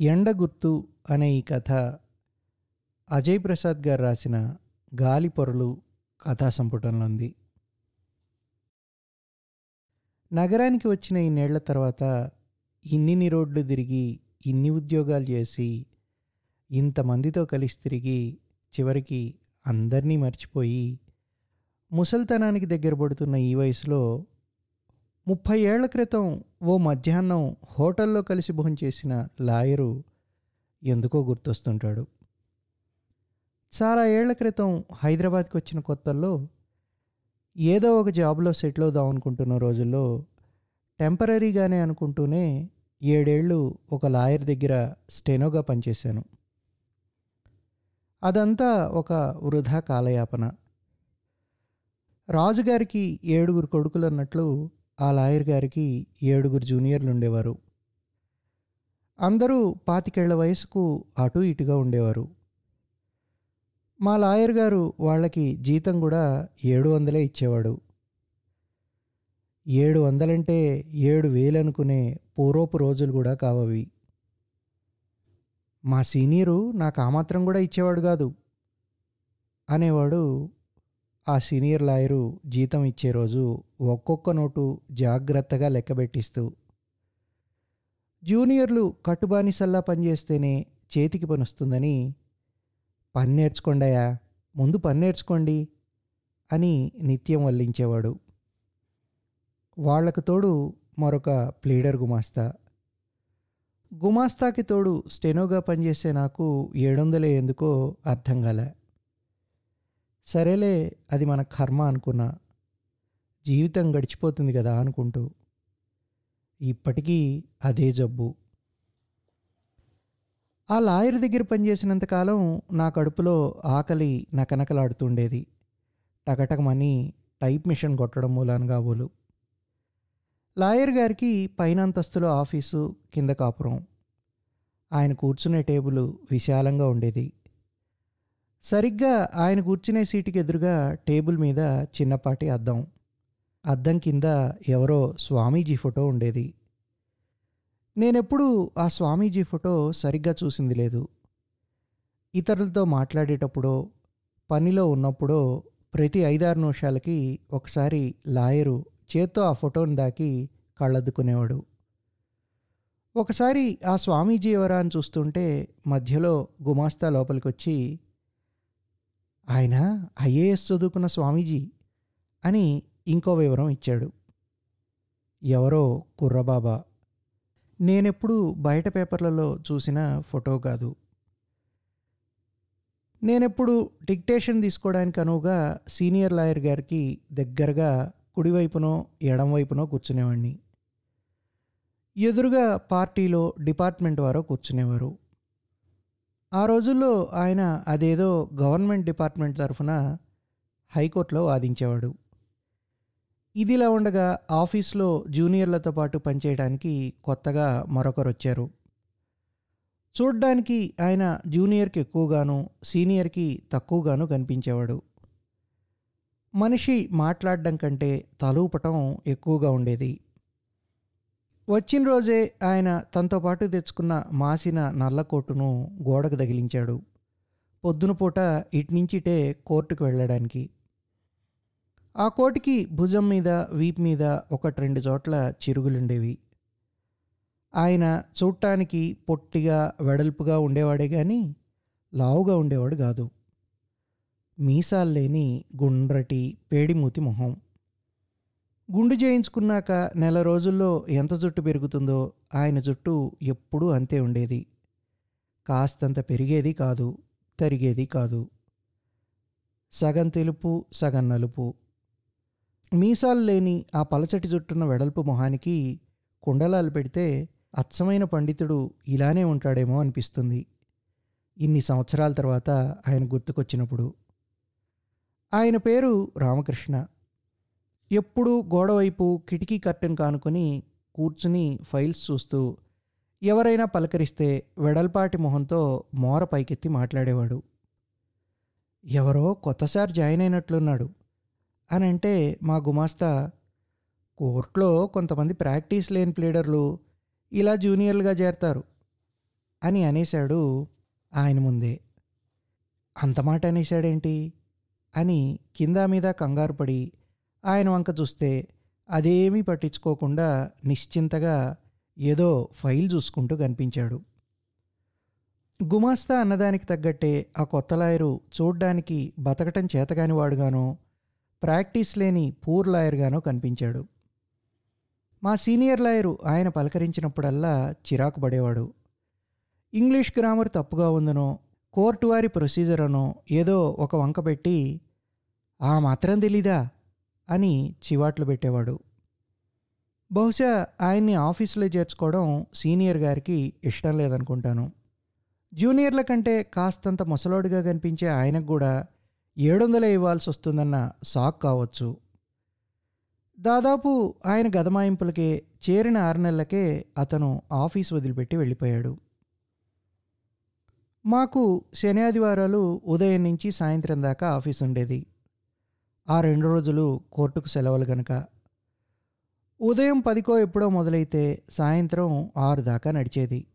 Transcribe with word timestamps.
ఎండగుర్తు 0.00 0.88
అనే 1.10 1.32
ఈ 1.32 1.40
కథ 1.42 1.72
అజయ్ 3.10 3.44
ప్రసాద్ 3.44 3.88
గారు 3.88 4.02
రాసిన 4.02 4.56
గాలి 5.00 5.28
పొరలు 5.28 5.82
కథా 6.22 6.50
సంపుటంలో 6.50 7.04
ఉంది. 7.04 7.34
నగరానికి 10.32 10.88
వచ్చిన 10.88 11.16
ఇన్నేళ్ళ 11.16 11.58
తర్వాత 11.58 12.30
ఇన్నిన్ని 12.86 13.28
రోడ్లు 13.28 13.62
తిరిగి 13.62 14.20
ఇన్ని 14.46 14.70
ఉద్యోగాలు 14.70 15.30
చేసి 15.30 15.86
ఇంతమందితో 16.70 17.44
కలిసి 17.44 17.78
తిరిగి 17.82 18.38
చివరికి 18.74 19.34
అందరినీ 19.66 20.16
మర్చిపోయి 20.16 21.00
ముసల్తనానికి 21.92 22.66
దగ్గర 22.66 22.94
పడుతున్న 22.94 23.34
ఈ 23.34 23.54
వయసులో 23.54 24.26
ముప్పై 25.28 25.60
ఏళ్ళ 25.60 25.86
క్రితం 25.86 26.44
ఓ 26.62 26.76
మధ్యాహ్నం 26.76 27.56
హోటల్లో 27.70 28.22
కలిసి 28.22 28.52
భోంచేసిన 28.52 29.28
లాయరు 29.40 30.04
ఎందుకో 30.84 31.24
గుర్తొస్తుంటాడు. 31.24 32.06
చాలా 33.82 34.06
ఏళ్ళ 34.06 34.32
క్రితం 34.32 34.84
హైదరాబాద్కి 34.94 35.56
వచ్చిన 35.56 35.80
కొత్తల్లో 35.80 36.46
ఏదో 37.56 38.00
ఒక 38.00 38.08
జాబ్లో 38.08 38.52
సెటిల్ 38.52 38.82
అవుదాం 38.82 39.08
అనుకుంటున్న 39.08 39.56
రోజుల్లో 39.56 40.24
టెంపరీగానే 41.00 41.80
అనుకుంటూనే 41.80 42.70
ఏడేళ్ళు 43.02 43.78
ఒక 43.92 44.06
లాయర్ 44.06 44.44
దగ్గర 44.44 44.94
స్టెనోగా 45.10 45.60
పనిచేశాను. 45.60 46.24
అదంతా 48.22 48.88
ఒక 48.88 49.12
వృధా 49.12 49.80
కాలయాపన. 49.80 50.52
రాజుగారికి 52.30 53.20
ఏడుగురు 53.24 53.66
కొడుకులు 53.66 54.06
అన్నట్లు 54.06 54.70
ఆ 55.00 55.12
లాయర్ 55.12 55.48
గారికి 55.48 56.06
ఏడుగురు 56.22 56.64
జూనియర్లు 56.64 57.10
ఉండేవారు. 57.10 57.58
అందరూ 59.20 59.74
పాతికేళ్ళ 59.88 60.34
వయసుకు 60.34 61.04
అటు 61.18 61.38
ఇటుగా 61.38 61.76
ఉండేవారు. 61.76 62.28
మా 64.00 64.16
లాయర్ 64.16 64.50
గారు 64.50 64.92
వాళ్ళకి 65.00 65.56
జీతం 65.56 66.00
కూడా 66.00 66.48
ఏడు 66.64 66.88
వందలే 66.88 67.24
ఇచ్చేవాడు. 67.24 67.80
ఏడు 69.68 70.00
వందలంటే 70.00 70.84
ఏడు 70.94 71.28
వేలు 71.28 71.58
అనుకునే 71.58 72.20
పూర్వపు 72.38 72.76
రోజులు 72.76 73.12
కూడా 73.12 73.34
కావవి. 73.34 73.90
మా 75.84 76.02
సీనియరు 76.02 76.72
నాకు 76.72 77.00
ఆ 77.00 77.08
మాత్రం 77.08 77.44
కూడా 77.44 77.58
ఇచ్చేవాడు 77.58 78.00
కాదు 78.00 78.34
అనేవాడు 79.70 80.50
ఆ 81.28 81.38
సీనియర్ 81.38 81.82
లాయరు 81.82 82.40
జీతం 82.46 82.84
ఇచ్చే 82.84 83.10
రోజు 83.10 83.62
ఒక్కొక్క 83.80 84.30
నోటు 84.30 84.80
జాగ్రత్తగా 84.90 85.68
లెక్కబెట్టిస్తూ 85.68 86.52
జూనియర్లు 88.24 88.94
కట్టుబానిసల్లా 89.06 89.80
పనిచేస్తేనే 89.80 90.66
చేతికి 90.98 91.26
పనుస్తుందని 91.26 92.14
పని 93.16 93.36
నేర్చుకోండాయా 93.36 94.18
ముందు 94.56 94.76
పని 94.76 95.00
నేర్చుకోండి 95.00 95.68
అని 96.52 96.92
నిత్యం 97.02 97.44
వల్లించేవాడు. 97.44 98.18
వాళ్ళకు 99.78 100.20
తోడు 100.20 100.74
మరొక 100.98 101.30
ప్లీడర్ 101.64 101.96
గుమాస్తా. 101.96 102.52
గుమాస్తాకి 104.04 104.62
తోడు 104.62 105.04
స్టెనోగా 105.10 105.60
పనిచేసే 105.60 106.12
నాకు 106.12 106.72
ఏడొందలే 106.76 107.36
ఎందుకో 107.36 107.96
అర్థం 108.06 108.42
కాలే 108.42 108.74
సరేలే 110.28 110.96
అది 111.12 111.24
మన 111.24 111.42
కర్మ 111.42 111.82
అనుకున్నా. 111.82 112.34
జీవితం 113.46 113.96
గడిచిపోతుంది 113.96 114.52
కదా 114.52 114.80
అనుకుంటూ. 114.80 115.30
ఇప్పటికీ 116.60 117.44
అదే 117.64 117.92
జబ్బు. 117.92 118.34
ఆ 120.70 120.78
లాయర్ 120.78 121.14
దగ్గర 121.14 121.42
పనిచేసినంతకాలం 121.42 122.62
నా 122.72 122.88
కడుపులో 122.88 123.62
ఆకలి 123.64 124.26
నకనకలాడుతుండేది. 124.34 125.46
టకటకమని 126.28 127.12
టైప్ 127.42 127.68
మిషన్ 127.68 127.96
కొట్టడం 127.96 128.34
మూలానగా 128.34 128.68
కాబోలు 128.68 129.10
లాయర్ 130.58 130.90
గారికి 130.90 131.46
పైన 131.46 131.80
అంతస్తులో 131.80 132.28
ఆఫీసు 132.28 132.96
కింద 133.14 133.30
కాపురం. 133.30 133.86
ఆయన 134.92 135.12
కూర్చునే 135.12 135.62
టేబుల్ 135.62 136.12
విశాలంగా 136.30 136.88
ఉండేది. 136.88 137.32
సరిగ్గా 138.62 139.28
ఆయన 139.34 139.60
కూర్చునే 139.60 140.04
సీటుకి 140.04 140.38
ఎదురుగా 140.38 140.94
టేబుల్ 140.94 141.38
మీద 141.38 141.58
చిన్నపాటి 141.84 142.50
అద్దం. 142.50 142.86
అద్దం 143.66 143.98
కింద 143.98 144.50
ఎవరో 144.68 145.14
స్వామీజీ 145.18 145.76
ఫోటో 145.76 146.06
ఉండేది. 146.06 146.54
నేనెప్పుడు 147.98 148.70
ఆ 148.78 148.88
స్వామీజీ 148.88 149.42
ఫోటో 149.42 149.92
సరిగ్గా 149.92 150.34
చూసింది 150.44 150.74
లేదు. 150.74 151.08
ఇతరులతో 152.34 152.84
మాట్లాడేటప్పుడో 152.84 153.88
పనిలో 154.50 154.90
ఉన్నప్పుడో 154.90 155.62
ప్రతి 155.94 156.18
ఐదారు 156.18 156.60
నిమిషాలకి 156.60 157.38
ఒకసారి 157.52 158.14
లాయరు 158.26 158.84
చేత్తో 159.16 159.42
ఆ 159.42 159.52
ఫోటోని 159.52 159.96
దాకి 159.96 160.48
కళ్ళద్దుకునేవాడు. 160.80 161.64
ఒకసారి 163.16 163.78
ఆ 163.86 163.96
స్వామీజీ 163.96 164.50
ఎవరా 164.50 164.78
అని 164.78 164.90
చూస్తుంటే 164.96 165.68
మధ్యలో 165.86 166.48
గుమాస్తా 166.62 167.10
లోపలికొచ్చి 167.10 168.00
ఆయన 169.50 170.06
ఐఏఎస్ 170.22 170.72
చదువుకున్న 170.72 171.06
స్వామీజీ 171.06 171.70
అని 172.44 172.82
ఇంకో 173.08 173.34
వివరం 173.34 173.68
ఇచ్చాడు. 173.68 174.12
ఎవరో 175.42 176.04
కుర్రబాబా. 176.18 176.82
నేనెప్పుడు 177.80 178.54
బయట 178.54 178.96
పేపర్లలో 178.96 179.58
చూసిన 179.72 180.22
ఫోటో 180.26 180.58
కాదు. 180.58 180.96
నేనెప్పుడు 183.22 183.90
డిక్టేషన్ 184.04 184.62
తీసుకోవడానికి 184.62 185.20
అనువుగా 185.20 185.78
సీనియర్ 185.88 186.32
లాయర్ 186.32 186.58
గారికి 186.58 187.18
దగ్గరగా 187.32 188.12
కుడివైపునో 188.34 189.06
ఎడంవైపునో 189.22 189.86
కూర్చునేవాడిని 189.86 190.58
ఎదురుగా 192.16 192.76
పార్టీలో 192.76 193.54
డిపార్ట్మెంట్ 193.64 194.20
వారో 194.20 194.42
కూర్చునేవారు. 194.42 195.18
ఆ 196.52 196.66
రోజుల్లో 196.66 197.24
ఆయన 197.26 197.84
అదేదో 197.88 198.50
గవర్నమెంట్ 198.60 199.06
డిపార్ట్మెంట్ 199.06 199.58
తరఫున 199.58 200.16
హైకోర్టులో 200.96 201.44
వాదించేవాడు. 201.44 202.14
ఇదిలా 203.56 203.88
ఉండగా 203.88 204.38
ఆఫీస్లో 204.50 205.24
జూనియర్లతో 205.30 205.90
పాటు 205.90 206.18
పనిచేయడానికి 206.18 207.12
కొత్తగా 207.24 207.84
మరొకరు 207.88 208.28
వచ్చారు 208.28 208.70
చూడ్డానికి 210.16 210.94
ఆయన 211.00 211.40
జూనియర్కి 211.46 212.00
ఎక్కువగాను 212.00 212.70
సీనియర్కి 212.84 213.62
తక్కువగాను 213.72 214.26
కనిపించేవాడు. 214.26 215.02
మనిషి 216.54 217.08
మాట్లాడడం 217.12 217.76
కంటే 217.76 218.24
తలూపటం 218.40 219.18
ఎక్కువగా 219.26 219.70
ఉండేది. 219.70 220.20
వచ్చిన 221.70 222.02
రోజే 222.02 222.52
ఆయన 222.62 223.02
తనతో 223.14 223.38
పాటు 223.40 223.66
తెచ్చుకున్న 223.66 224.24
మాసిన 224.32 224.90
నల్లకోటును 224.90 225.98
గోడకు 226.08 226.34
తగిలించాడు. 226.34 227.02
పొద్దున 227.84 228.12
పూట 228.12 228.34
ఇట్నుంచిటే 228.74 229.52
కోర్టుకు 229.66 230.04
వెళ్ళడానికి. 230.04 230.70
ఆ 232.16 232.28
కోటికి 232.28 232.86
భుజం 232.86 233.28
మీద 233.28 233.48
వీప్ 233.48 234.00
మీద 234.00 234.22
ఒకటి 234.52 234.80
రెండు 234.80 235.00
చోట్ల 235.00 235.52
చిరుగులుండేవి. 235.68 236.38
ఆయన 237.74 238.22
చూడటానికి 238.44 239.16
పొట్టిగా 239.28 239.92
వెడల్పుగా 240.00 240.58
ఉండేవాడే 240.58 241.08
కానీ 241.08 241.56
లావుగా 242.14 242.56
ఉండేవాడు 242.56 242.96
కాదు. 242.96 243.30
మీసాలు 244.60 245.10
లేని 245.10 245.64
గుండ్రటి 245.82 246.56
పేడిమూతి 246.72 247.20
మొహం. 247.20 247.56
గుండు 248.96 249.14
చేయించుకున్నాక 249.14 249.92
నెల 249.92 250.42
రోజుల్లో 250.42 251.06
ఎంత 251.08 251.34
జుట్టు 251.34 251.60
పెరుగుతుందో 251.60 252.32
ఆయన 252.54 252.80
జుట్టు 252.80 253.36
ఎప్పుడూ 253.42 253.88
అంతే 253.88 254.20
ఉండేది. 254.20 254.66
కాస్తంత 255.68 256.20
పెరిగేది 256.20 256.72
కాదు 256.72 257.18
తరిగేది 257.60 258.06
కాదు. 258.06 258.50
సగం 259.92 260.28
తెలుపు 260.28 260.84
సగం 260.92 261.28
నలుపు. 261.28 261.74
మీసాలు 262.94 263.40
లేని 263.40 263.84
ఆ 263.94 264.02
పలచటి 264.02 264.48
జుట్టున్న 264.48 264.84
వెడల్పు 264.84 265.22
మొహానికి 265.22 266.00
కుండలాలు 266.42 266.90
పెడితే 266.90 267.48
అచ్చమైన 267.78 268.24
పండితుడు 268.24 268.90
ఇలానే 269.08 269.44
ఉంటాడేమో 269.44 270.00
అనిపిస్తుంది. 270.00 270.66
ఇన్ని 271.58 271.80
సంవత్సరాల 271.80 272.32
తర్వాత 272.32 272.70
ఆయన 273.08 273.24
గుర్తుకొచ్చినప్పుడు. 273.24 274.14
ఆయన 275.54 275.76
పేరు 275.76 276.32
రామకృష్ణ. 276.38 277.06
ఎప్పుడూ 278.12 278.62
గోడవైపు 278.62 279.42
కిటికీ 279.48 279.78
కర్టెన్ 279.78 280.16
కానుకొని 280.16 280.82
కూర్చుని 281.14 281.78
ఫైల్స్ 281.88 282.30
చూస్తూ 282.30 282.76
ఎవరైనా 283.42 283.84
పలకరిస్తే 283.84 284.66
వెడల్పాటి 284.78 285.36
మొహంతో 285.36 286.04
మోర 286.14 286.44
పైకెత్తి 286.44 286.88
మాట్లాడేవాడు. 286.88 287.62
ఎవరో 289.04 289.54
కొత్తసారి 289.54 290.12
జాయిన్ 290.12 290.42
అయినట్లున్నాడు 290.42 291.10
అని 291.92 292.06
అంటే 292.06 292.58
మా 292.62 292.76
గుమాస్తా 292.76 293.50
కోర్టులో 294.38 295.06
కొంతమంది 295.06 295.54
ప్రాక్టీస్ 295.54 296.12
లేని 296.12 296.32
ప్లేడర్లు 296.32 296.98
ఇలా 297.52 297.76
జూనియర్లుగా 297.76 298.30
చేరతారు 298.30 298.84
అని 299.84 300.04
అనేశాడు 300.04 300.86
ఆయన 301.36 301.58
ముందే. 301.58 302.00
అంత 303.22 303.40
మాట 303.40 303.66
అనేశాడేంటి? 303.66 304.52
అని 305.16 305.58
కింద 305.76 305.96
మీద 305.96 306.22
కంగారు 306.22 306.72
పడి 306.72 307.12
ఆయన 307.64 307.88
వంక 307.88 308.06
చూస్తే 308.20 308.68
అదేమీ 309.10 309.62
పట్టించుకోకుండా 309.62 310.70
నిశ్చింతగా 310.86 311.76
ఏదో 312.18 312.68
ఫైల్ 312.72 313.12
చూసుకుంటూ 313.14 313.56
కనిపించాడు. 313.56 314.20
గుమాస్తా 315.82 316.40
అన్నదానికి 316.40 316.86
తగ్గట్టే 316.86 317.46
ఆ 317.58 317.64
కొత్త 317.64 317.94
లాయరు 317.94 318.40
చూడ్డానికి 318.60 319.32
బతకటం 319.38 319.88
చేతగాని 319.96 320.32
వాడుగానో 320.32 320.96
ప్రాక్టీస్ 321.62 322.18
లేని 322.18 322.54
పూర్ 322.68 322.88
లాయర్గానో 322.88 323.40
కనిపించాడు. 323.40 324.06
మా 325.44 325.54
సీనియర్ 325.54 326.00
లాయరు 326.00 326.38
ఆయన 326.44 326.68
పలకరించినప్పుడల్లా 326.68 327.94
చిరాకు 328.06 328.40
పడేవాడు. 328.40 328.92
ఇంగ్లీష్ 329.94 330.32
గ్రామర్ 330.38 330.68
తప్పుగా 330.74 331.10
ఉందనో 331.10 331.58
కోర్టు 331.92 332.26
వారి 332.26 332.48
ప్రొసీజర్ 332.48 333.00
అనో 333.00 333.34
ఏదో 333.50 333.90
ఒక 333.90 334.16
వంక 334.16 334.46
పెట్టి 334.46 335.00
ఆ 335.82 335.98
మాత్రం 335.98 336.40
తెలీదా? 336.40 336.88
అని 337.50 337.94
చివాట్లు 338.06 338.44
పెట్టేవాడు. 338.44 338.98
బహుశా 340.32 340.86
ఆయన్ని 341.00 341.34
ఆఫీసులో 341.34 341.86
చేర్చుకోవడం 341.86 342.66
సీనియర్ 342.74 343.16
గారికి 343.16 343.72
ఇష్టం 343.84 344.18
లేదనుకుంటాను. 344.18 344.92
జూనియర్ల 345.74 346.20
కంటే 346.20 346.62
కాస్తంత 346.62 347.22
ముసలోడిగా 347.22 347.82
కనిపించే 347.82 348.28
ఆయనకు 348.28 348.66
కూడా 348.66 349.06
ఏడు 349.58 349.84
వందలే 349.84 350.12
ఇవ్వాల్సి 350.12 350.50
వస్తుందన్న 350.50 351.10
సాక్ 351.24 351.62
కావచ్చు. 351.62 352.16
దాదాపు 353.60 354.34
ఆయన 354.46 354.68
గదమాయింపులకే 354.68 355.62
చేరిన 355.90 356.18
ఆరు 356.18 356.38
నెలలకే 356.38 357.04
అతను 357.18 357.62
ఆఫీస్ 357.72 358.12
వదిలిపెట్టి 358.12 358.56
వెళ్ళిపోయాడు. 358.56 359.18
మాకు 361.26 361.84
శని 361.94 362.22
ఆదివారాలు 362.22 363.00
ఉదయం 363.04 363.44
నుంచి 363.44 363.70
సాయంత్రం 363.70 364.22
దాకా 364.22 364.48
ఆఫీస్ 364.48 364.82
ఉండేది 364.82 365.26
ఆ 366.30 366.40
రెండు 366.40 366.66
రోజులు 366.66 367.20
కోర్టుకు 367.32 367.68
సెలవులు 367.68 368.04
గనక. 368.04 368.44
ఉదయం 369.80 370.20
పదికో 370.20 370.58
ఎప్పుడో 370.58 370.88
మొదలైతే 370.88 371.62
సాయంత్రం 371.70 372.50
ఆరు 372.56 372.80
దాకా 372.80 373.10
నడిచేది. 373.10 373.66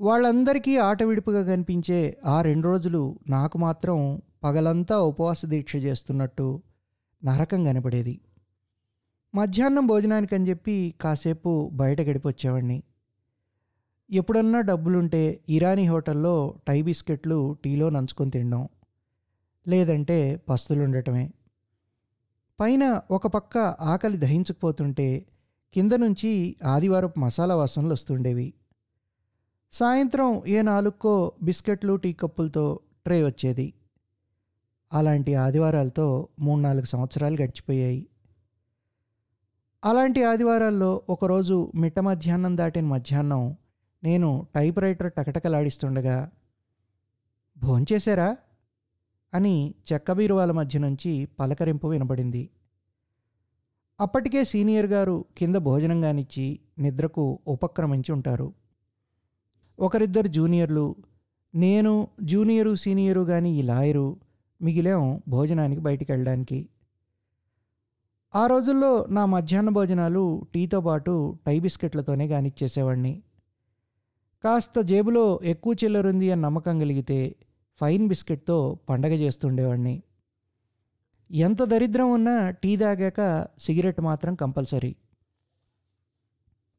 వాళ్ళందరికీ 0.00 0.76
ఆట 0.76 1.02
విడుపుగా 1.02 1.42
కనిపించే 1.42 2.20
ఆ 2.24 2.42
రెండు 2.42 2.68
రోజులు 2.68 3.18
నాకు 3.28 3.58
మాత్రం 3.58 4.22
పగలంతా 4.44 5.00
ఉపవాస 5.00 5.46
దీక్ష 5.46 5.76
చేస్తున్నట్టు 5.76 6.62
నరకం 7.24 7.64
కనపడేది. 7.64 8.20
మధ్యాహ్నం 9.34 9.86
భోజనానికని 9.86 10.48
చెప్పి 10.48 10.94
కాసేపు 11.00 11.70
బయట 11.72 12.00
గడిపొచ్చేవాడిని 12.00 12.82
ఎప్పుడన్నా 14.10 14.60
డబ్బులుంటే 14.60 15.40
ఇరానీ 15.48 15.86
హోటల్లో 15.86 16.54
టై 16.68 16.82
బిస్కెట్లు 16.82 17.56
టీలో 17.64 17.90
నంచుకొని 17.90 18.30
తినడం. 18.30 18.68
లేదంటే 19.68 20.36
పస్తులుండటమే 20.36 21.32
పైన 22.60 23.00
ఒక 23.10 23.26
పక్క 23.26 23.58
ఆకలి 23.58 24.16
దహించుకుపోతుంటే 24.16 25.26
కింద 25.74 25.92
నుంచి 25.92 26.56
ఆదివారపు 26.64 27.20
మసాలా 27.20 27.56
వాసనలు 27.56 27.92
వస్తుండేవి. 27.92 28.54
సాయంత్రం 29.72 30.42
ఏ 30.46 30.62
నాలుగుకో 30.62 31.32
బిస్కెట్లు 31.42 31.96
టీ 31.96 32.12
కప్పులతో 32.12 32.80
ట్రే 33.04 33.24
వచ్చేది. 33.24 33.74
అలాంటి 34.92 35.34
ఆదివారాలతో 35.34 36.28
మూడు 36.40 36.60
నాలుగు 36.60 36.84
సంవత్సరాలు 36.84 37.34
గడిచిపోయాయి. 37.34 38.06
అలాంటి 39.84 40.24
ఆదివారాల్లో 40.24 41.02
ఒకరోజు 41.08 41.72
మిట్ట 41.74 41.98
మధ్యాహ్నం 41.98 42.56
దాటిన 42.56 42.84
మధ్యాహ్నం 42.84 43.56
నేను 44.04 44.46
టైప్ 44.54 44.78
రైటర్ 44.78 45.12
టకటకలాడిస్తుండగా 45.12 46.30
భోంచేశారా? 47.62 48.36
అని 49.34 49.74
చెక్క 49.92 50.12
బీరువాల 50.12 50.50
మధ్య 50.52 50.78
నుంచి 50.78 51.28
పలకరింపు 51.40 51.88
వినబడింది. 51.88 52.50
అప్పటికే 54.00 54.44
సీనియర్ 54.44 54.86
గారు 54.86 55.24
కింద 55.38 55.56
భోజనం 55.56 56.00
కానిచ్చి 56.00 56.58
నిద్రకు 56.78 57.38
ఉపక్రమించి 57.46 58.12
ఉంటారు. 58.12 58.52
ఒకరిద్దరు 59.78 60.28
జూనియర్లు 60.28 60.96
నేను 61.54 62.08
జూనియరు 62.22 62.74
సీనియరు 62.74 63.20
కానీ 63.20 63.58
ఈ 63.58 63.62
లాయరు 63.62 64.16
మిగిలాం 64.62 65.22
భోజనానికి 65.28 65.80
బయటికి 65.80 66.12
వెళ్ళడానికి. 66.12 66.68
ఆ 68.34 68.46
రోజుల్లో 68.46 69.06
నా 69.10 69.26
మధ్యాహ్న 69.26 69.68
భోజనాలు 69.68 70.46
టీతో 70.54 70.80
పాటు 70.80 71.38
టై 71.46 71.60
బిస్కెట్లతోనే 71.60 72.28
కానిచ్చేసేవాడిని 72.28 73.22
కాస్త 74.44 74.80
జేబులో 74.80 75.40
ఎక్కువ 75.42 75.74
చిల్లరుంది 75.84 76.30
అని 76.30 76.42
నమ్మకం 76.42 76.78
కలిగితే 76.78 77.36
ఫైన్ 77.80 78.08
బిస్కెట్తో 78.08 78.78
పండగ 78.88 79.08
చేస్తుండేవాడిని. 79.08 80.02
ఎంత 81.30 81.62
దరిద్రం 81.62 82.12
ఉన్నా 82.12 82.50
టీ 82.50 82.76
తాగాక 82.76 83.48
సిగరెట్ 83.58 84.00
మాత్రం 84.00 84.34
కంపల్సరీ. 84.34 84.96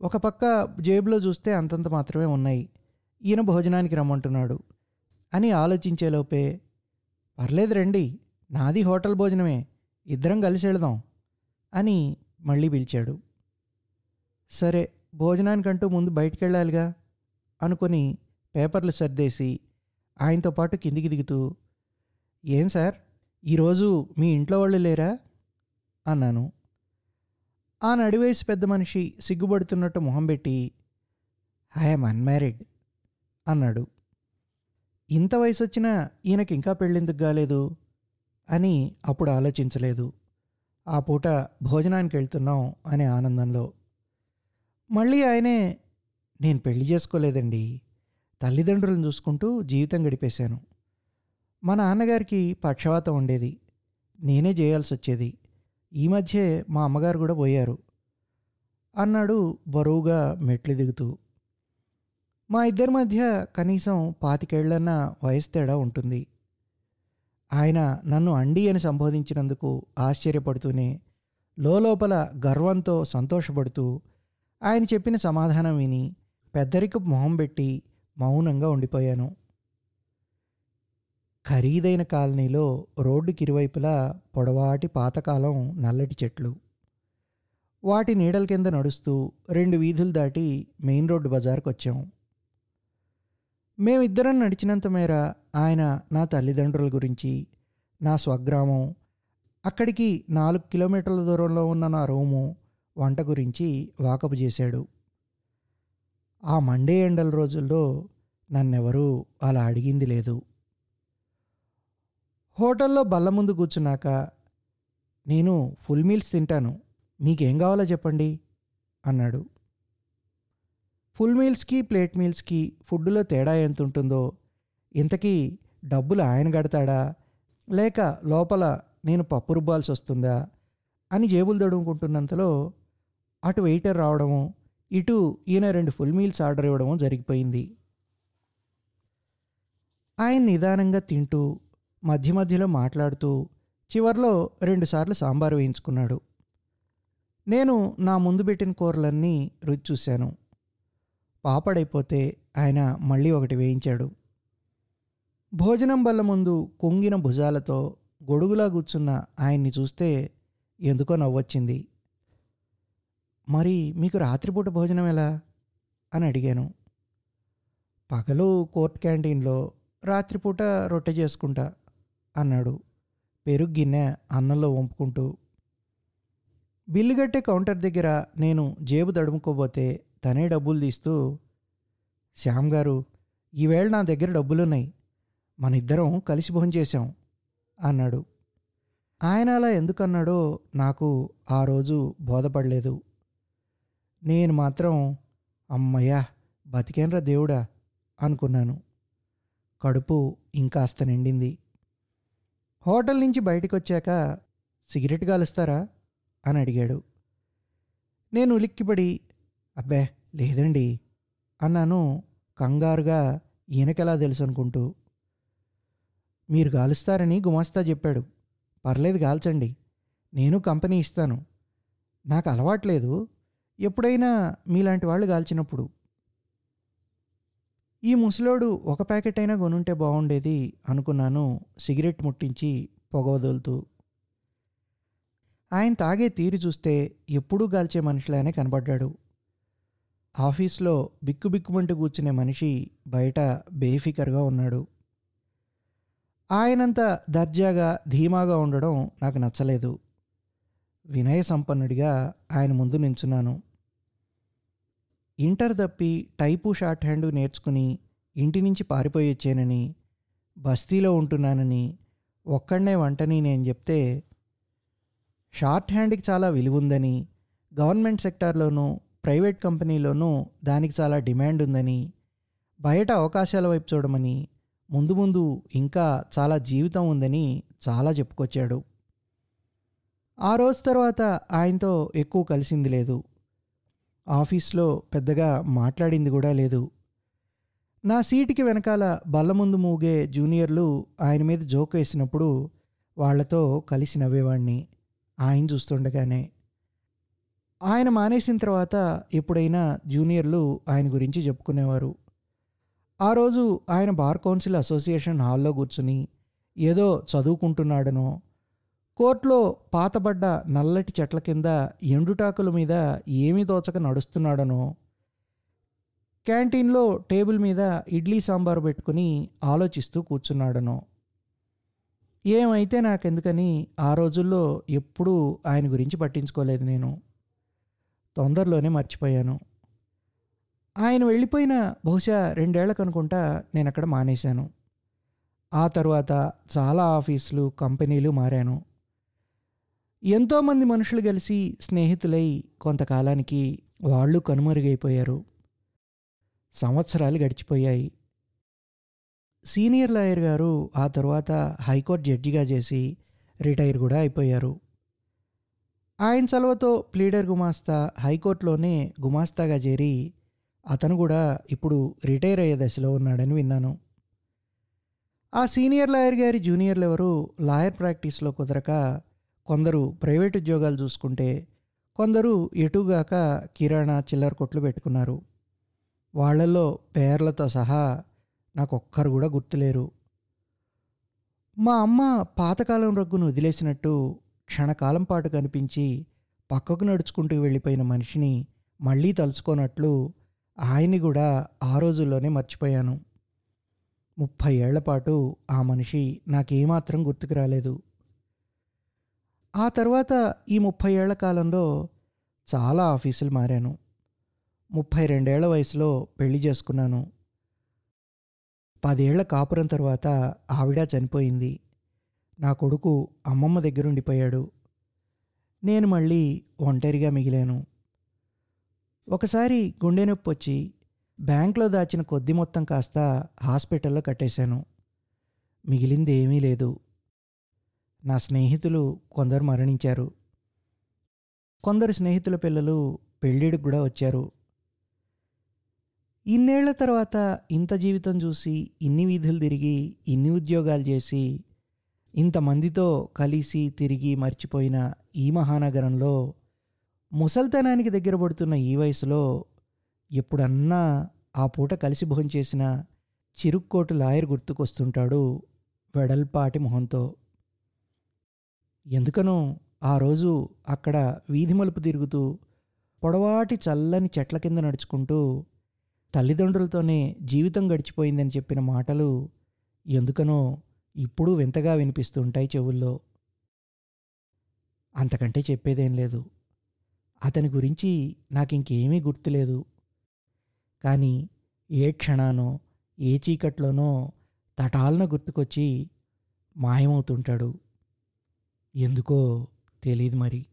ఒక 0.02 0.18
పక్క 0.18 0.76
జేబులో 0.82 1.18
చూస్తే 1.18 1.54
అంతంత 1.54 1.88
మాత్రమే 1.88 2.26
ఉన్నాయి. 2.26 2.70
ఈయన 3.22 3.42
భోజనానికి 3.42 3.96
రమ్మంటున్నాడు. 3.96 4.60
అని 5.34 5.52
ఆలోచించేలోపే 5.52 6.62
పర్లేదు 7.40 7.74
రండి 7.74 8.20
నాది 8.52 8.82
హోటల్ 8.82 9.16
భోజనమే 9.16 9.68
ఇద్దరం 10.08 10.42
కలిసి 10.42 10.68
వెళదాం 10.68 11.02
అని 11.74 12.18
మళ్ళీ 12.42 12.70
పిలిచాడు. 12.70 13.22
సరే 14.50 14.92
భోజనానికంటూ 15.16 15.88
ముందు 15.88 16.10
బయటికి 16.10 16.44
వెళ్ళాలిగా 16.44 16.94
అనుకొని 17.64 18.18
పేపర్లు 18.56 18.92
సర్దేసి 18.92 19.60
ఆయనతో 20.22 20.52
పాటు 20.52 20.76
కిందికి 20.76 21.08
దిగుతూ 21.08 21.56
ఏం 22.46 22.68
సార్? 22.68 22.96
ఈరోజు 23.46 24.10
మీ 24.18 24.34
ఇంట్లో 24.34 24.60
వాళ్ళు 24.60 24.78
లేరా? 24.78 25.18
అన్నాను. 26.08 26.52
ఆ 27.84 27.96
నడివేసి 27.96 28.46
పెద్ద 28.46 28.66
మనిషి 28.66 29.14
సిగ్గుపడుతున్నట్టు 29.20 30.00
మొహం 30.00 30.26
పెట్టి 30.26 30.72
ఐఎమ్ 31.78 32.04
అన్మ్యారీడ్ 32.04 32.64
అన్నాడు. 33.48 33.88
ఇంత 35.12 35.36
వయసు 35.36 35.64
వచ్చినా 35.64 36.10
ఈయనకి 36.26 36.56
ఇంకా 36.56 36.74
పెళ్ళెందుకు 36.74 37.18
కాలేదు 37.18 37.76
అని 38.50 38.96
అప్పుడు 39.06 39.32
ఆలోచించలేదు. 39.32 40.14
ఆ 40.88 41.00
పూట 41.00 41.28
భోజనానికి 41.62 42.18
వెళ్తున్నాం 42.18 42.76
అనే 42.88 43.06
ఆనందంలో. 43.06 43.74
మళ్ళీ 44.92 45.24
ఆయనే 45.24 45.78
నేను 46.42 46.60
పెళ్ళి 46.60 46.86
చేసుకోలేదండి. 46.86 47.82
తల్లిదండ్రులను 48.46 49.06
చూసుకుంటూ 49.06 49.64
జీవితం 49.64 50.08
గడిపేశాను. 50.08 50.60
మా 51.64 51.76
నాన్నగారికి 51.76 52.54
పక్షవాతం 52.54 53.16
ఉండేది. 53.16 53.60
నేనే 54.24 54.52
చేయాల్సి 54.52 54.94
వచ్చేది 54.94 55.38
ఈ 55.94 56.08
మధ్యే 56.08 56.66
మా 56.70 56.84
అమ్మగారు 56.84 57.18
కూడా 57.18 57.34
పోయారు. 57.34 57.78
అన్నాడు 58.98 59.58
బరువుగా 59.68 60.38
మెట్లు 60.42 60.74
దిగుతూ. 60.74 61.18
మా 62.52 62.66
ఇద్దరి 62.66 62.92
మధ్య 62.92 63.46
కనీసం 63.56 64.16
పాతికేళ్ళన్న 64.24 65.14
వయసు 65.24 65.50
తేడా 65.50 65.78
ఉంటుంది. 65.78 66.28
ఆయన 67.54 68.00
నన్ను 68.06 68.32
అండి 68.32 68.70
అని 68.70 68.80
సంబోధించినందుకు 68.80 69.86
ఆశ్చర్యపడుతూనే 70.00 71.02
లోపల 71.60 72.32
గర్వంతో 72.46 73.06
సంతోషపడుతూ 73.06 74.02
ఆయన 74.64 74.84
చెప్పిన 74.84 75.16
సమాధానం 75.16 75.78
విని 75.78 76.16
పెద్దరికి 76.56 77.00
మొహం 77.00 77.36
పెట్టి 77.36 77.84
మౌనంగా 78.18 78.70
ఉండిపోయాను. 78.70 79.36
ఖరీదైన 81.46 82.04
కాలనీలో 82.04 82.88
రోడ్డుకి 83.00 83.44
ఇరువైపులా 83.44 84.20
పొడవాటి 84.38 84.88
పాతకాలం 84.88 85.82
నల్లటి 85.82 86.16
చెట్లు. 86.24 86.56
వాటి 87.84 88.16
నీడల 88.16 88.46
కింద 88.46 88.68
నడుస్తూ 88.68 89.32
రెండు 89.50 89.78
వీధులు 89.78 90.12
దాటి 90.12 90.68
మెయిన్ 90.84 91.10
రోడ్డు 91.10 91.30
బజార్కు 91.30 91.70
వచ్చాం 91.70 92.12
మేమిద్దరం 93.80 94.40
నడిచినంత 94.40 94.88
మేర 94.88 95.14
ఆయన 95.56 96.00
నా 96.12 96.26
తల్లిదండ్రుల 96.26 96.90
గురించి 96.90 97.48
నా 98.02 98.16
స్వగ్రామం 98.16 98.96
అక్కడికి 99.66 100.26
నాలుగు 100.30 100.70
కిలోమీటర్ల 100.72 101.26
దూరంలో 101.26 101.68
ఉన్న 101.68 101.88
నా 101.88 102.06
రూము 102.06 102.56
వంట 102.98 103.22
గురించి 103.22 103.92
వాకపు 104.02 104.34
చేశాడు. 104.34 104.88
ఆ 106.46 106.60
మండే 106.60 106.96
ఎండల 107.00 107.30
రోజుల్లో 107.30 108.08
నన్నెవరూ 108.52 109.26
అలా 109.44 109.66
అడిగింది 109.66 110.06
లేదు. 110.06 110.42
హోటల్లో 112.58 113.04
బల్ల 113.04 113.30
ముందు 113.30 113.52
కూర్చున్నాక 113.52 114.08
నేను 115.28 115.78
ఫుల్ 115.82 116.04
మీల్స్ 116.04 116.32
తింటాను 116.32 116.82
మీకేం 117.22 117.58
కావాలో 117.58 117.84
చెప్పండి 117.84 118.40
అన్నాడు. 119.06 119.46
ఫుల్ 121.20 121.36
మీల్స్కి 121.36 121.82
ప్లేట్ 121.82 122.18
మీల్స్కి 122.18 122.78
ఫుడ్లో 122.90 123.24
తేడా 123.24 123.54
ఎంత 123.56 123.82
ఉంటుందో 123.82 124.32
ఇంతకీ 124.96 125.60
డబ్బులు 125.86 126.22
ఆయన 126.22 126.52
కడతాడా 126.52 127.16
లేక 127.70 128.20
లోపల 128.26 128.80
నేను 129.06 129.24
పప్పు 129.24 129.54
రుబ్బాల్సి 129.54 129.92
వస్తుందా 129.92 130.48
అని 131.12 131.28
జేబులు 131.28 131.60
దడుముకుంటున్నంతలో 131.60 132.72
అటు 133.44 133.62
వెయిటర్ 133.62 133.98
రావడము 133.98 134.54
ఇటు 134.96 135.38
ఈయన 135.48 135.72
రెండు 135.72 135.92
ఫుల్ 135.92 136.12
మీల్స్ 136.12 136.42
ఆర్డర్ 136.42 136.66
ఇవ్వడం 136.66 136.98
జరిగిపోయింది. 136.98 137.78
ఆయన 140.20 140.44
నిదానంగా 140.44 141.00
తింటూ 141.00 141.60
మధ్య 142.04 142.34
మధ్యలో 142.34 142.68
మాట్లాడుతూ 142.68 143.50
చివర్లో 143.96 144.50
రెండుసార్లు 144.64 145.14
సాంబారు 145.14 145.56
వేయించుకున్నాడు. 145.56 146.22
నేను 147.48 147.96
నా 148.00 148.18
ముందు 148.18 148.44
పెట్టిన 148.44 148.72
కూరలన్నీ 148.72 149.52
రుచి 149.66 149.82
చూశాను. 149.92 150.38
పాపడైపోతే 151.46 152.38
ఆయన 152.58 152.98
మళ్ళీ 153.02 153.32
ఒకటి 153.32 153.56
వేయించాడు. 153.56 154.12
భోజనం 155.54 156.04
బల్ల 156.04 156.22
ముందు 156.22 156.72
కొంగిన 156.80 157.16
భుజాలతో 157.16 157.96
గొడుగులా 158.32 158.68
కూర్చున్న 158.68 159.24
ఆయన్ని 159.40 159.72
చూస్తే 159.80 160.32
ఎందుకో 160.82 161.16
నవ్వొచ్చింది. 161.16 161.88
మరి 163.50 163.94
మీకు 163.94 164.18
రాత్రిపూట 164.18 164.70
భోజనం 164.70 165.08
ఎలా? 165.08 165.40
అని 166.14 166.26
అడిగాను. 166.26 166.74
పగలు 168.12 168.70
కోర్ట్ 168.74 169.00
క్యాంటీన్లో 169.00 169.72
రాత్రిపూట 170.06 170.62
రొట్టె 170.62 171.12
చేసుకుంటా 171.12 171.74
అన్నాడు. 172.38 172.80
పెరుగు 173.48 173.70
గిన్నె 173.70 174.16
అన్నంలో 174.32 174.74
వంపుకుంటూ. 174.74 175.38
బిల్లు 176.90 177.14
కట్టే 177.14 177.42
కౌంటర్ 177.42 177.78
దగ్గర 177.78 178.26
నేను 178.38 178.76
జేబు 178.82 179.12
తడుముకోబోతే 179.12 180.04
తనే 180.26 180.48
డబ్బులు 180.48 180.80
తీస్తూ 180.80 181.40
శ్యామ్ 182.38 182.74
గారు 182.74 183.06
ఈవేళ 183.56 183.88
నా 183.88 184.02
దగ్గర 184.02 184.32
డబ్బులున్నాయి. 184.32 184.94
మన 185.60 185.76
ఇద్దరం 185.76 186.20
కలిసి 186.20 186.54
భోంచేశాం 186.54 187.14
అన్నాడు. 187.80 188.26
ఆయన 189.24 189.50
అలా 189.50 189.70
ఎందుకన్నాడో 189.70 190.60
నాకు 190.76 191.30
ఆ 191.52 191.64
రోజు 191.64 192.16
బోధపడలేదు. 192.22 193.02
నేను 194.26 194.54
మాత్రం 194.54 195.18
అమ్మయ్యా 195.72 196.26
బతికేనరా 196.68 197.20
దేవుడా 197.20 197.66
అనుకున్నాను. 198.22 198.82
కడుపు 199.82 200.38
ఇంకాస్త 200.56 201.04
నిండింది. 201.04 201.58
హోటల్ 202.88 203.20
నుంచి 203.20 203.40
బయటకు 203.40 203.76
వచ్చాక 203.76 204.38
సిగరెట్ 204.90 205.26
కాలుస్తారా 205.26 205.88
అని 206.46 206.60
అడిగాడు. 206.60 207.04
నేను 208.34 208.56
ఉలిక్కిపడి 208.56 209.20
అబ్బే 209.78 210.10
లేదండి 210.36 211.00
అన్నాను 211.62 212.24
కంగారుగా 212.58 213.40
ఈయనకెలా 213.70 214.16
తెలుసు 214.16 214.44
అనుకుంటూ. 214.44 214.96
మీరు 216.50 216.70
గాలుస్తారని 216.70 217.40
గుమాస్తా 217.40 217.82
చెప్పాడు. 217.82 218.26
పర్లేదు 218.86 219.18
గాల్చండి. 219.18 219.76
నేను 220.34 220.60
కంపెనీ 220.60 221.00
ఇస్తాను. 221.00 221.46
నాకు 222.28 222.50
అలవాట్లేదు. 222.50 223.28
ఎప్పుడైనా 223.80 224.56
మీలాంటి 224.68 225.06
వాళ్ళు 225.06 225.28
కాల్చినప్పుడు 225.28 225.90
ఈ 228.04 228.14
ముసలోడు 228.14 228.66
ఒక 228.66 229.02
ప్యాకెట్ 229.02 229.40
అయినా 229.40 229.56
కొనుంటే 229.56 229.94
బాగుండేది 229.94 230.74
అనుకున్నాను. 230.90 231.60
సిగరెట్ 231.80 232.24
ముట్టించి 232.24 232.90
పొగ 233.14 233.34
వదులుతూ. 233.34 233.86
ఆయన 235.74 235.94
తాగే 235.94 236.30
తీరు 236.30 236.56
చూస్తే 236.56 237.16
ఎప్పుడూ 237.30 237.68
గాల్చే 237.68 238.02
మనిషిలానే 238.02 238.52
కనబడ్డాడు. 238.52 239.18
ఆఫీస్లో 240.40 241.10
బిక్కుబిక్కుమంటూ 241.24 241.96
కూర్చునే 241.96 242.32
మనిషి 242.32 242.92
బయట 243.08 243.40
బేఫికర్గా 243.74 244.44
ఉన్నాడు. 244.44 244.88
ఆయనంత 246.52 247.20
దర్జాగా 247.30 248.00
ధీమాగా 248.10 248.58
ఉండడం 248.58 249.12
నాకు 249.22 249.38
నచ్చలేదు. 249.38 250.00
వినయ 251.10 251.44
సంపన్నుడిగా 251.44 252.32
ఆయన 252.52 252.72
ముందు 252.72 252.96
నించున్నాను 252.96 253.62
ఇంటర్ 255.40 255.78
తప్పి 255.78 256.28
టైపు 256.40 256.74
షార్ట్ 256.74 257.06
హ్యాండ్ 257.06 257.36
నేర్చుకుని 257.36 258.00
ఇంటి 258.38 258.62
నుంచి 258.62 258.84
పారిపోయి 258.84 259.34
వచ్చానని 259.34 259.96
బస్తీలో 260.58 261.14
ఉంటున్నానని 261.14 261.98
ఒక్కడనే 262.48 262.96
వంటని 262.96 263.42
నేను 263.42 263.68
చెప్తే 263.68 264.24
షార్ట్ 265.54 265.94
హ్యాండ్కి 265.94 266.32
చాలా 266.32 266.50
విలువ 266.50 266.78
ఉందని 266.78 267.28
గవర్నమెంట్ 267.80 268.22
సెక్టార్లోనూ 268.22 269.00
ప్రైవేట్ 269.24 269.64
కంపెనీలోనూ 269.64 270.46
దానికి 270.64 271.02
చాలా 271.02 271.20
డిమాండ్ 271.20 271.64
ఉందని 271.64 272.12
బయట 272.82 273.12
అవకాశాల 273.12 273.68
వైపు 273.68 273.96
చూడమని 273.96 274.48
ముందు 274.92 275.14
ముందు 275.14 275.64
ఇంకా 275.76 276.24
చాలా 276.40 276.58
జీవితం 276.58 277.10
ఉందని 277.10 277.64
చాలా 277.90 278.12
చెప్పుకొచ్చాడు. 278.12 278.84
ఆ 280.40 280.56
రోజు 280.56 280.84
తర్వాత 280.86 281.22
ఆయనతో 281.52 282.12
ఎక్కువ 282.16 282.44
కలిసింది 282.44 282.90
లేదు. 282.90 283.24
ఆఫీస్లో 284.30 285.04
పెద్దగా 285.14 285.62
మాట్లాడింది 285.62 286.30
కూడా 286.30 286.52
లేదు. 286.52 286.92
నా 288.06 288.22
సీటుకి 288.22 288.64
వెనకాల 288.64 289.20
బల్ల 289.28 289.52
ముందు 289.52 289.78
మూగే 289.78 290.28
జూనియర్లు 290.28 291.06
ఆయన 291.22 291.44
మీద 291.44 291.60
జోక్ 291.60 291.96
వేసినప్పుడు 291.96 292.70
వాళ్ళతో 293.18 293.80
కలిసి 293.80 294.20
నవ్వేవాడిని 294.20 294.88
ఆయన 295.40 295.66
చూస్తుండగానే 295.66 296.50
ఆయన 297.84 298.10
మానేసిన 298.10 298.58
తర్వాత 298.58 299.24
ఎప్పుడైనా 299.34 300.00
జూనియర్లు 300.08 300.80
ఆయన 300.90 301.14
గురించి 301.14 301.42
చెప్పుకునేవారు. 301.42 302.16
ఆ 303.22 303.34
రోజు 303.34 303.80
ఆయన 303.90 304.10
బార్ 304.10 304.38
కౌన్సిల్ 304.38 304.76
అసోసియేషన్ 304.76 305.42
హాల్లో 305.42 305.74
కూర్చుని 305.74 306.28
ఏదో 306.78 307.24
చదువుకుంటున్నాడనో 307.36 308.42
కోర్టులో 309.18 309.76
పాతబడ్డ 309.94 310.46
నల్లటి 310.46 311.14
చెట్ల 311.22 311.40
కింద 311.40 311.66
ఎండుటాకుల 312.04 312.70
మీద 312.70 313.18
ఏమీ 313.28 313.64
తోచక 313.64 313.98
నడుస్తున్నాడనో 313.98 314.96
క్యాంటీన్లో 316.46 317.18
టేబుల్ 317.18 317.60
మీద 317.60 317.80
ఇడ్లీ 318.08 318.42
సాంబారు 318.42 318.82
పెట్టుకుని 318.82 319.50
ఆలోచిస్తూ 319.64 320.22
కూర్చున్నాడనో. 320.22 321.02
ఏమైతే 322.46 323.02
నాకెందుకని 323.02 323.88
ఆ 324.00 324.14
రోజుల్లో 324.14 324.84
ఎప్పుడూ 324.90 325.60
ఆయన 325.68 325.92
గురించి 325.92 326.18
పట్టించుకోలేదు 326.18 326.84
నేను. 326.84 327.22
తొందరలోనే 328.38 328.90
మర్చిపోయాను. 328.90 329.60
ఆయన 330.98 331.26
వెళ్ళిపోయిన 331.26 331.94
బహుశా 332.06 332.54
రెండేళ్ళకు 332.54 333.02
అనుకుంటా 333.02 333.64
నేను 333.76 333.88
అక్కడ 333.88 334.06
మానేశాను. 334.06 334.70
ఆ 335.74 335.88
తర్వాత 335.88 336.52
చాలా 336.78 337.04
ఆఫీసులు 337.04 337.74
కంపెనీలు 337.80 338.30
మారాను. 338.30 338.86
ఎంతోమంది 340.26 340.86
మనుషులు 340.86 341.22
కలిసి 341.22 341.78
స్నేహితులై 341.82 342.64
కొంతకాలానికి 342.82 343.80
వాళ్ళు 344.04 344.40
కనుమరుగైపోయారు. 344.40 345.46
సంవత్సరాలు 346.74 347.38
గడిచిపోయాయి. 347.38 348.12
సీనియర్ 349.66 350.12
లాయర్ 350.12 350.40
గారు 350.40 350.90
ఆ 350.98 351.08
తర్వాత 351.08 351.52
హైకోర్టు 351.82 352.26
జడ్జిగా 352.26 352.62
చేసి 352.62 353.18
రిటైర్ 353.62 353.98
కూడా 353.98 354.20
అయిపోయారు. 354.20 354.80
ఆయన 356.22 356.46
చలవతో 356.46 357.02
ప్లీడర్ 357.02 357.46
గుమాస్తా 357.46 358.12
హైకోర్టులోనే 358.20 359.14
గుమాస్తాగా 359.22 359.76
చేరి 359.76 360.34
అతను 360.90 361.16
కూడా 361.16 361.60
ఇప్పుడు 361.72 362.16
రిటైర్ 362.26 362.60
అయ్యే 362.60 362.86
దశలో 362.86 363.12
ఉన్నాడని 363.12 363.54
విన్నాను. 363.54 364.00
ఆ 365.56 365.66
సీనియర్ 365.66 366.10
లాయర్ 366.10 366.36
గారి 366.36 366.60
జూనియర్లు 366.60 367.06
ఎవరు 367.06 367.50
లాయర్ 367.62 367.94
ప్రాక్టీస్లో 368.00 368.52
కుదరక 368.52 369.22
కొందరు 369.66 370.18
ప్రైవేట్ 370.24 370.58
ఉద్యోగాలు 370.58 371.04
చూసుకుంటే 371.04 371.68
కొందరు 372.16 372.70
ఎటుగాక 372.76 373.64
కిరాణా 373.78 374.20
చిల్లర 374.20 374.54
కొట్లు 374.54 374.82
పెట్టుకున్నారు. 374.82 375.42
వాళ్ళల్లో 376.36 377.00
పేర్లతో 377.16 377.70
సహా 377.70 378.24
నాకు 378.76 378.96
ఒక్కరు 378.96 379.30
కూడా 379.30 379.48
గుర్తులేరు. 379.48 380.12
మా 381.78 381.96
అమ్మ 381.96 382.46
పాతకాలం 382.58 383.16
రగ్గును 383.16 383.48
వదిలేసినట్టు 383.48 384.40
క్షణకాలం 384.66 385.24
పాటు 385.24 385.50
కనిపించి 385.50 386.26
పక్కకు 386.72 387.04
నడుచుకుంటూ 387.04 387.62
వెళ్ళిపోయిన 387.62 388.02
మనిషిని 388.02 388.68
మళ్ళీ 389.02 389.32
తలుచుకోనట్లు 389.32 390.34
ఆయన్ని 390.80 391.20
కూడా 391.20 391.68
ఆ 391.84 392.00
రోజుల్లోనే 392.00 392.50
మర్చిపోయాను. 392.50 393.20
ముప్పై 394.40 394.76
ఏళ్ళ 394.76 395.00
పాటు 395.00 395.56
ఆ 395.72 395.82
మనిషి 395.82 396.42
నాకేమాత్రం 396.48 397.28
గుర్తుకు 397.28 397.54
రాలేదు. 397.54 398.02
ఆ 399.76 399.90
తర్వాత 399.90 400.56
ఈ 400.70 400.78
ముప్పై 400.78 401.14
ఏళ్ళ 401.14 401.34
కాలంలో 401.34 402.10
చాలా 402.76 403.04
ఆఫీసులు 403.04 403.50
మారాను. 403.50 403.98
ముప్పై 404.92 405.26
రెండేళ్ళ 405.26 405.66
వయసులో 405.66 406.28
పెళ్ళి 406.40 406.60
చేసుకున్నాను. 406.60 407.32
పదేళ్ళ 409.06 409.42
కాపురం 409.42 409.88
తర్వాత 409.88 410.28
ఆవిడ 410.72 411.08
చనిపోయింది. 411.18 411.80
నా 412.60 412.74
కొడుకు 412.74 413.30
అమ్మమ్మ 413.48 413.80
దగ్గరుండిపోయాడు 413.80 414.72
నేను 415.84 416.08
మళ్ళీ 416.08 416.64
ఒంటరిగా 416.82 417.30
మిగిలాను. 417.30 417.86
ఒకసారి 419.32 419.96
గుండె 420.06 420.26
నొప్పి 420.26 420.50
వచ్చి 420.50 420.94
బ్యాంక్లో 421.40 421.88
దాచిన 421.88 422.22
కొద్ది 422.22 422.54
మొత్తం 422.54 422.84
కాస్త 422.84 423.44
హాస్పిటల్లో 423.64 424.22
కట్టేశాను. 424.22 424.86
మిగిలింది 425.88 426.32
ఏమీ 426.32 426.60
లేదు. 426.60 427.00
నా 428.26 428.38
స్నేహితులు 428.38 429.20
కొందరు 429.32 429.64
మరణించారు. 429.64 430.32
కొందరు 431.84 432.12
స్నేహితుల 432.12 432.56
పిల్లలు 432.56 433.20
పెళ్ళిడికి 433.44 433.84
కూడా 433.84 434.04
వచ్చారు. 434.04 434.52
ఇన్నేళ్ళ 436.48 436.92
తర్వాత 436.92 437.60
ఇంత 437.72 437.94
జీవితం 437.94 438.38
చూసి 438.38 438.92
ఇన్ని 439.02 439.26
వీధులు 439.26 439.60
తిరిగి 439.60 440.16
ఇన్ని 440.28 440.50
ఉద్యోగాలు 440.50 441.02
చేసి 441.02 441.64
ఇంతమందితో 442.36 443.30
కలిసి 443.38 443.90
తిరిగి 443.90 444.36
మర్చిపోయిన 444.36 445.14
ఈ 445.36 445.52
మహానగరంలో 445.52 446.54
ముసల్తనానికి 447.34 448.10
దగ్గర 448.10 448.36
పడుతున్న 448.36 448.74
ఈ 448.74 448.96
వయసులో 448.96 449.66
ఎప్పుడన్నా 450.32 451.30
ఆ 451.58 451.66
పూట 451.66 451.94
కలిసి 451.94 452.26
భోంచేసిన 452.26 453.04
చిరుక్కోటు 453.58 454.14
లాయర్ 454.14 454.46
గుర్తుకొస్తుంటాడు 454.46 455.62
వెడల్పాటి 456.16 456.80
మొహంతో. 456.80 457.36
ఎందుకనో 459.08 459.80
ఆ 460.04 460.18
రోజు 460.18 460.70
అక్కడ 460.90 461.40
వీధి 461.50 461.74
మలుపు 461.74 462.00
తిరుగుతూ 462.00 462.60
పొడవాటి 463.24 463.76
చల్లని 463.76 464.30
చెట్ల 464.40 464.58
కింద 464.58 464.78
నడుచుకుంటూ 464.78 465.66
తల్లిదండ్రులతోనే 466.36 467.36
జీవితం 467.42 467.92
గడిచిపోయిందని 467.92 468.50
చెప్పిన 468.50 468.80
మాటలు 468.80 469.50
ఎందుకనో 470.08 470.78
ఇప్పుడు 471.16 471.52
వింతగా 471.52 471.94
వినిపిస్తుంటాయి 471.94 472.70
చెవుల్లో. 472.76 473.20
అంతకంటే 475.16 475.64
చెప్పేదేం 475.72 476.14
లేదు. 476.14 476.46
అతని 477.46 477.70
గురించి 477.70 478.36
నాకు 478.52 478.76
ఇంకేమీ 478.76 479.22
గుర్తులేదు. 479.22 479.86
కానీ 481.04 481.50
ఏ 481.92 482.12
క్షణానో 482.12 482.80
ఏ 483.20 483.40
చీకట్లోనో 483.50 484.32
తటాలన 484.80 485.32
గుర్తుకొచ్చి 485.32 486.10
మాయమవుతుంటాడు. 486.78 487.80
ఎందుకో 488.96 489.68
తెలియదు 490.04 490.36
మరి. 490.36 490.66